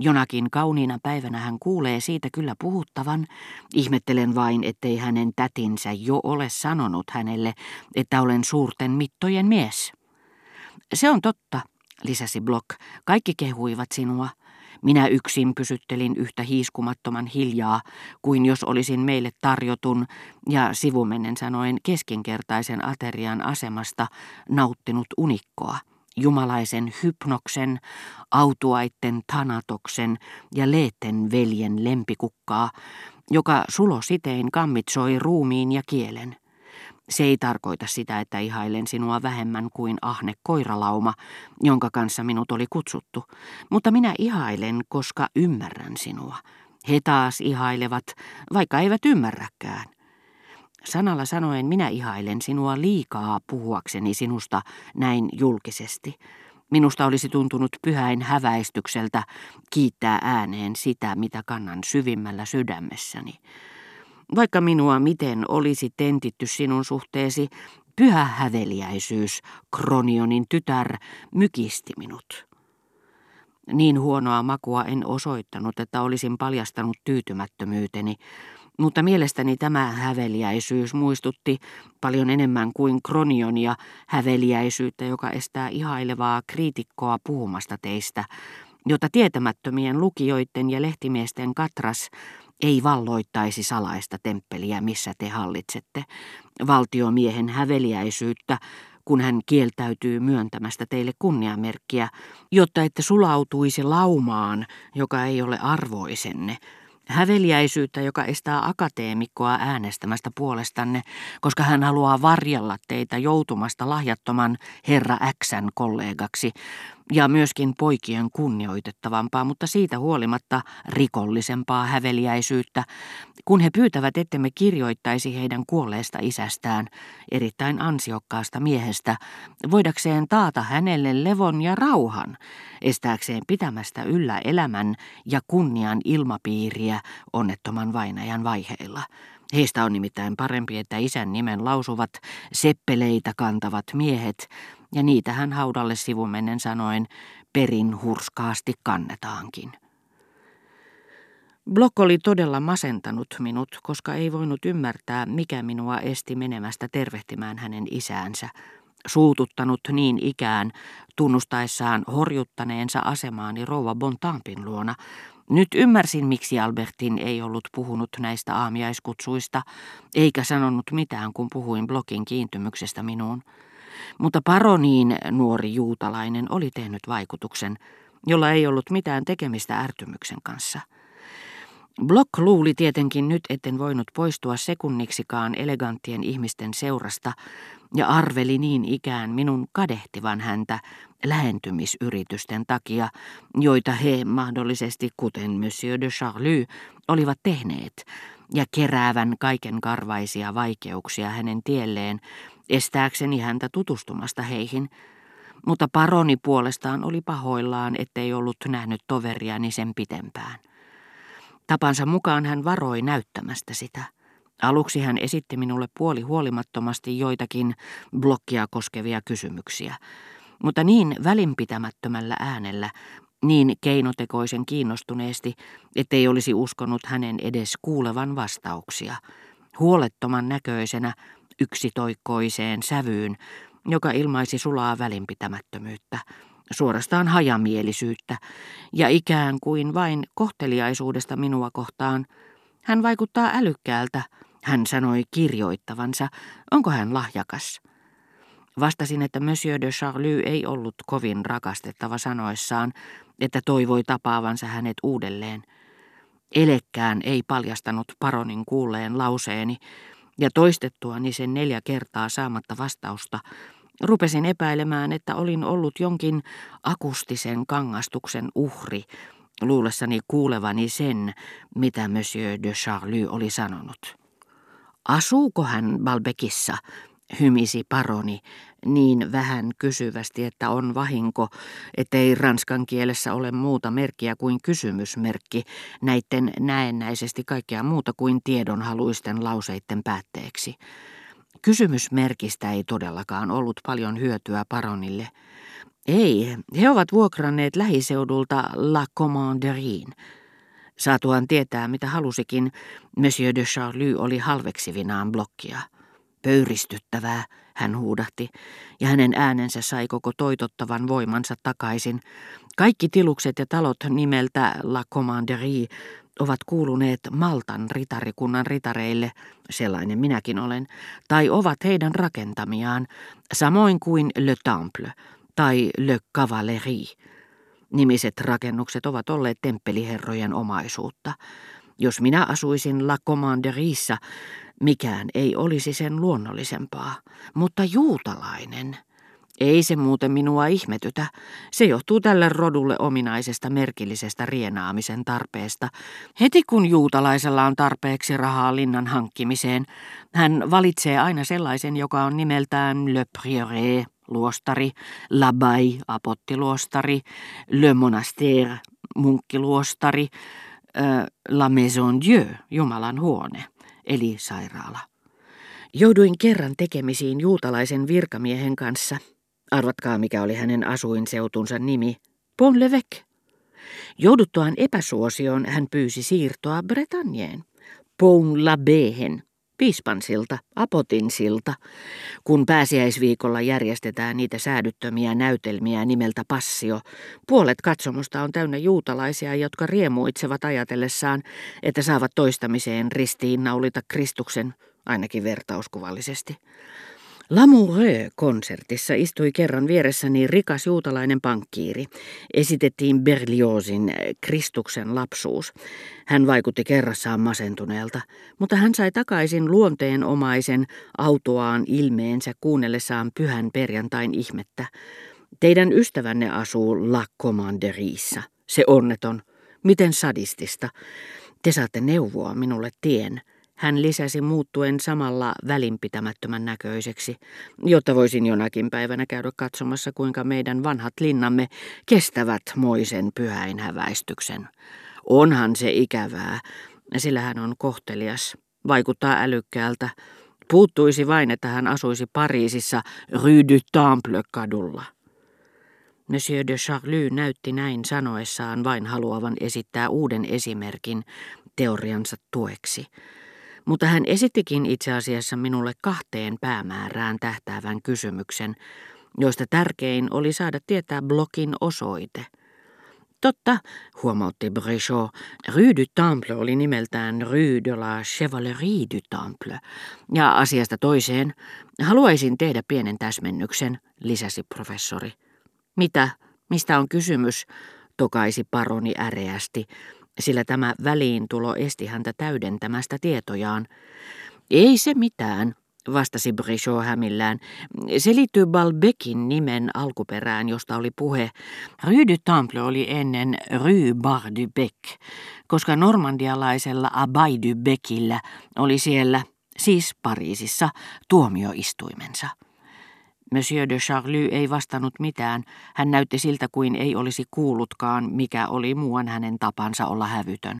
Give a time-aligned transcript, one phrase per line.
[0.00, 3.26] Jonakin kauniina päivänä hän kuulee siitä kyllä puhuttavan.
[3.74, 7.54] Ihmettelen vain, ettei hänen tätinsä jo ole sanonut hänelle,
[7.94, 9.92] että olen suurten mittojen mies.
[10.94, 11.60] Se on totta,
[12.02, 12.66] lisäsi Block.
[13.04, 14.28] Kaikki kehuivat sinua.
[14.82, 17.80] Minä yksin pysyttelin yhtä hiiskumattoman hiljaa
[18.22, 20.06] kuin jos olisin meille tarjotun
[20.48, 24.06] ja sivumennen sanoen keskinkertaisen aterian asemasta
[24.48, 25.78] nauttinut unikkoa.
[26.16, 27.78] Jumalaisen hypnoksen,
[28.30, 30.18] autuaitten tanatoksen
[30.54, 32.70] ja leeten veljen lempikukkaa,
[33.30, 36.36] joka sulositein kammitsoi ruumiin ja kielen.
[37.08, 41.14] Se ei tarkoita sitä, että ihailen sinua vähemmän kuin ahne koiralauma,
[41.62, 43.24] jonka kanssa minut oli kutsuttu,
[43.70, 46.36] mutta minä ihailen, koska ymmärrän sinua.
[46.88, 48.04] He taas ihailevat,
[48.54, 49.84] vaikka eivät ymmärräkään.
[50.84, 54.62] Sanalla sanoen minä ihailen sinua liikaa puhuakseni sinusta
[54.94, 56.14] näin julkisesti.
[56.70, 59.22] Minusta olisi tuntunut pyhäin häväistykseltä
[59.70, 63.34] kiittää ääneen sitä, mitä kannan syvimmällä sydämessäni.
[64.34, 67.48] Vaikka minua miten olisi tentitty sinun suhteesi,
[67.96, 69.40] pyhä häveliäisyys,
[69.76, 70.96] Kronionin tytär,
[71.34, 72.46] mykisti minut.
[73.72, 78.14] Niin huonoa makua en osoittanut, että olisin paljastanut tyytymättömyyteni,
[78.78, 81.58] mutta mielestäni tämä häveliäisyys muistutti
[82.00, 83.74] paljon enemmän kuin kronionia
[84.08, 88.24] häveliäisyyttä, joka estää ihailevaa kriitikkoa puhumasta teistä,
[88.86, 92.08] jota tietämättömien lukijoiden ja lehtimiesten katras
[92.62, 96.04] ei valloittaisi salaista temppeliä, missä te hallitsette,
[96.66, 98.58] valtiomiehen häveliäisyyttä,
[99.04, 102.08] kun hän kieltäytyy myöntämästä teille kunniamerkkiä,
[102.52, 106.56] jotta ette sulautuisi laumaan, joka ei ole arvoisenne,
[107.06, 111.02] häveliäisyyttä, joka estää akateemikkoa äänestämästä puolestanne,
[111.40, 114.58] koska hän haluaa varjella teitä joutumasta lahjattoman
[114.88, 116.50] herra Xn kollegaksi,
[117.12, 122.84] ja myöskin poikien kunnioitettavampaa, mutta siitä huolimatta rikollisempaa häveliäisyyttä,
[123.44, 126.86] kun he pyytävät, ettemme kirjoittaisi heidän kuolleesta isästään,
[127.32, 129.16] erittäin ansiokkaasta miehestä,
[129.70, 132.38] voidakseen taata hänelle levon ja rauhan,
[132.82, 134.94] estääkseen pitämästä yllä elämän
[135.26, 137.00] ja kunnian ilmapiiriä
[137.32, 139.02] onnettoman vainajan vaiheilla.
[139.54, 142.10] Heistä on nimittäin parempi, että isän nimen lausuvat
[142.52, 144.48] seppeleitä kantavat miehet,
[144.94, 147.06] ja niitä hän haudalle sivumennen sanoen
[147.52, 149.72] perin hurskaasti kannetaankin.
[151.70, 157.84] Block oli todella masentanut minut, koska ei voinut ymmärtää, mikä minua esti menemästä tervehtimään hänen
[157.90, 158.48] isäänsä,
[159.06, 160.70] suututtanut niin ikään,
[161.16, 164.94] tunnustaessaan horjuttaneensa asemaani rouva Bontampin luona.
[165.50, 169.62] Nyt ymmärsin, miksi Albertin ei ollut puhunut näistä aamiaiskutsuista,
[170.14, 173.42] eikä sanonut mitään, kun puhuin Blokin kiintymyksestä minuun.
[174.18, 177.76] Mutta paroniin nuori juutalainen oli tehnyt vaikutuksen,
[178.26, 180.80] jolla ei ollut mitään tekemistä ärtymyksen kanssa.
[182.06, 187.32] Block luuli tietenkin nyt, etten voinut poistua sekunniksikaan eleganttien ihmisten seurasta,
[187.94, 190.78] ja arveli niin ikään minun kadehtivan häntä
[191.24, 193.08] lähentymisyritysten takia,
[193.54, 196.66] joita he mahdollisesti, kuten Monsieur de Charlie,
[197.08, 198.04] olivat tehneet,
[198.54, 202.20] ja keräävän kaiken karvaisia vaikeuksia hänen tielleen,
[202.72, 204.90] estääkseni häntä tutustumasta heihin,
[205.66, 210.58] mutta paroni puolestaan oli pahoillaan, ettei ollut nähnyt toveriani sen pitempään.
[211.66, 214.04] Tapansa mukaan hän varoi näyttämästä sitä.
[214.62, 217.74] Aluksi hän esitti minulle puoli huolimattomasti joitakin
[218.20, 219.96] blokkia koskevia kysymyksiä,
[220.62, 222.90] mutta niin välinpitämättömällä äänellä,
[223.44, 225.54] niin keinotekoisen kiinnostuneesti,
[225.96, 229.16] ettei olisi uskonut hänen edes kuulevan vastauksia.
[229.78, 231.14] Huolettoman näköisenä,
[231.62, 233.36] yksitoikkoiseen sävyyn,
[233.86, 236.18] joka ilmaisi sulaa välinpitämättömyyttä,
[236.70, 238.36] suorastaan hajamielisyyttä,
[238.92, 242.26] ja ikään kuin vain kohteliaisuudesta minua kohtaan.
[242.82, 244.22] Hän vaikuttaa älykkäältä,
[244.64, 246.28] hän sanoi kirjoittavansa,
[246.70, 247.80] onko hän lahjakas.
[248.80, 252.92] Vastasin, että Monsieur de Charlie ei ollut kovin rakastettava sanoessaan,
[253.40, 255.62] että toivoi tapaavansa hänet uudelleen.
[256.54, 259.76] Elekkään ei paljastanut paronin kuulleen lauseeni,
[260.38, 263.38] ja toistettuani sen neljä kertaa saamatta vastausta,
[264.00, 266.42] rupesin epäilemään, että olin ollut jonkin
[266.82, 269.02] akustisen kangastuksen uhri,
[269.62, 271.34] luulessani kuulevani sen,
[271.76, 274.16] mitä Monsieur de Charlie oli sanonut.
[275.08, 276.76] Asuuko hän Balbekissa,
[277.40, 278.40] hymisi paroni
[278.86, 281.48] niin vähän kysyvästi, että on vahinko,
[281.96, 285.62] ettei ranskan kielessä ole muuta merkkiä kuin kysymysmerkki
[286.02, 290.74] näiden näennäisesti kaikkea muuta kuin tiedonhaluisten lauseiden päätteeksi.
[291.62, 295.28] Kysymysmerkistä ei todellakaan ollut paljon hyötyä paronille.
[296.06, 300.12] Ei, he ovat vuokranneet lähiseudulta La Commanderine.
[300.98, 302.72] Saatuaan tietää, mitä halusikin,
[303.16, 305.78] Monsieur de Charlie oli halveksivinaan blokkia.
[306.42, 307.44] Pöyristyttävää,
[307.74, 308.48] hän huudahti,
[309.00, 312.20] ja hänen äänensä sai koko toitottavan voimansa takaisin.
[312.76, 315.86] Kaikki tilukset ja talot nimeltä La Commanderie
[316.40, 319.32] ovat kuuluneet Maltan ritarikunnan ritareille,
[319.70, 320.86] sellainen minäkin olen,
[321.28, 323.06] tai ovat heidän rakentamiaan,
[323.54, 325.12] samoin kuin Le Temple
[325.56, 327.06] tai Le Cavalerie.
[327.92, 331.32] Nimiset rakennukset ovat olleet temppeliherrojen omaisuutta.
[331.98, 334.16] Jos minä asuisin La Commanderiissa,
[334.82, 337.14] mikään ei olisi sen luonnollisempaa.
[337.54, 338.96] Mutta juutalainen...
[339.60, 341.26] Ei se muuten minua ihmetytä.
[341.72, 345.88] Se johtuu tälle rodulle ominaisesta merkillisestä rienaamisen tarpeesta.
[346.40, 349.84] Heti kun juutalaisella on tarpeeksi rahaa linnan hankkimiseen,
[350.34, 354.90] hän valitsee aina sellaisen, joka on nimeltään Le Prioré, luostari,
[355.30, 357.20] Labai, apottiluostari,
[357.70, 358.78] Le Monastère,
[359.16, 360.28] munkkiluostari,
[361.48, 363.64] La Maison Dieu, Jumalan huone,
[364.04, 364.98] eli sairaala.
[365.94, 369.16] Jouduin kerran tekemisiin juutalaisen virkamiehen kanssa.
[369.70, 372.16] Arvatkaa, mikä oli hänen asuinseutunsa nimi.
[372.62, 373.22] Pont-l'Evêque.
[374.18, 377.64] Jouduttuaan epäsuosioon hän pyysi siirtoa Bretagneen.
[378.22, 379.42] Pont-l'Abbéhen,
[379.82, 381.74] piispansilta, apotinsilta,
[382.44, 387.00] kun pääsiäisviikolla järjestetään niitä säädyttömiä näytelmiä nimeltä Passio.
[387.48, 391.42] Puolet katsomusta on täynnä juutalaisia, jotka riemuitsevat ajatellessaan,
[391.82, 394.74] että saavat toistamiseen ristiinnaulita Kristuksen,
[395.06, 396.56] ainakin vertauskuvallisesti.
[397.52, 402.04] Lamoureux-konsertissa istui kerran vieressäni rikas juutalainen pankkiiri.
[402.54, 405.72] Esitettiin Berliozin Kristuksen lapsuus.
[406.26, 408.20] Hän vaikutti kerrassaan masentuneelta,
[408.58, 410.86] mutta hän sai takaisin luonteenomaisen
[411.18, 414.86] autoaan ilmeensä kuunnellessaan pyhän perjantain ihmettä.
[415.60, 418.42] Teidän ystävänne asuu La Commanderiissa.
[418.68, 419.42] Se onneton.
[419.84, 420.88] Miten sadistista.
[421.62, 423.40] Te saatte neuvoa minulle tien.
[423.82, 427.36] Hän lisäsi muuttuen samalla välinpitämättömän näköiseksi,
[427.84, 431.68] jotta voisin jonakin päivänä käydä katsomassa, kuinka meidän vanhat linnamme
[432.06, 434.68] kestävät moisen pyhäinhäväistyksen.
[435.28, 436.60] Onhan se ikävää,
[437.16, 438.56] sillä hän on kohtelias,
[438.88, 440.08] vaikuttaa älykkäältä.
[440.70, 443.02] Puuttuisi vain, että hän asuisi Pariisissa
[443.32, 445.04] Rue du Temple-kadulla.
[446.28, 451.22] Monsieur de Charlie näytti näin sanoessaan vain haluavan esittää uuden esimerkin
[451.76, 453.06] teoriansa tueksi
[453.84, 458.74] mutta hän esittikin itse asiassa minulle kahteen päämäärään tähtäävän kysymyksen,
[459.38, 462.46] joista tärkein oli saada tietää blokin osoite.
[463.40, 463.78] Totta,
[464.22, 465.30] huomautti Brichot,
[465.74, 469.78] Rue du Temple oli nimeltään Rue de la Chevalerie du Temple.
[470.34, 471.54] Ja asiasta toiseen,
[472.02, 475.32] haluaisin tehdä pienen täsmennyksen, lisäsi professori.
[475.96, 476.28] Mitä,
[476.70, 477.66] mistä on kysymys,
[478.16, 479.86] tokaisi paroni äreästi,
[480.40, 483.86] sillä tämä väliintulo esti häntä täydentämästä tietojaan.
[484.70, 485.74] Ei se mitään,
[486.12, 487.58] vastasi Brichot hämillään.
[488.18, 491.50] Se liittyy Balbekin nimen alkuperään, josta oli puhe.
[492.04, 495.18] Rue du Temple oli ennen Rue Bar du Bec,
[495.66, 498.40] koska normandialaisella Abay du Becillä
[498.78, 499.42] oli siellä,
[499.78, 500.88] siis Pariisissa,
[501.28, 502.46] tuomioistuimensa.
[503.52, 505.62] Monsieur de Charlie ei vastannut mitään.
[505.94, 510.70] Hän näytti siltä kuin ei olisi kuullutkaan, mikä oli muuan hänen tapansa olla hävytön.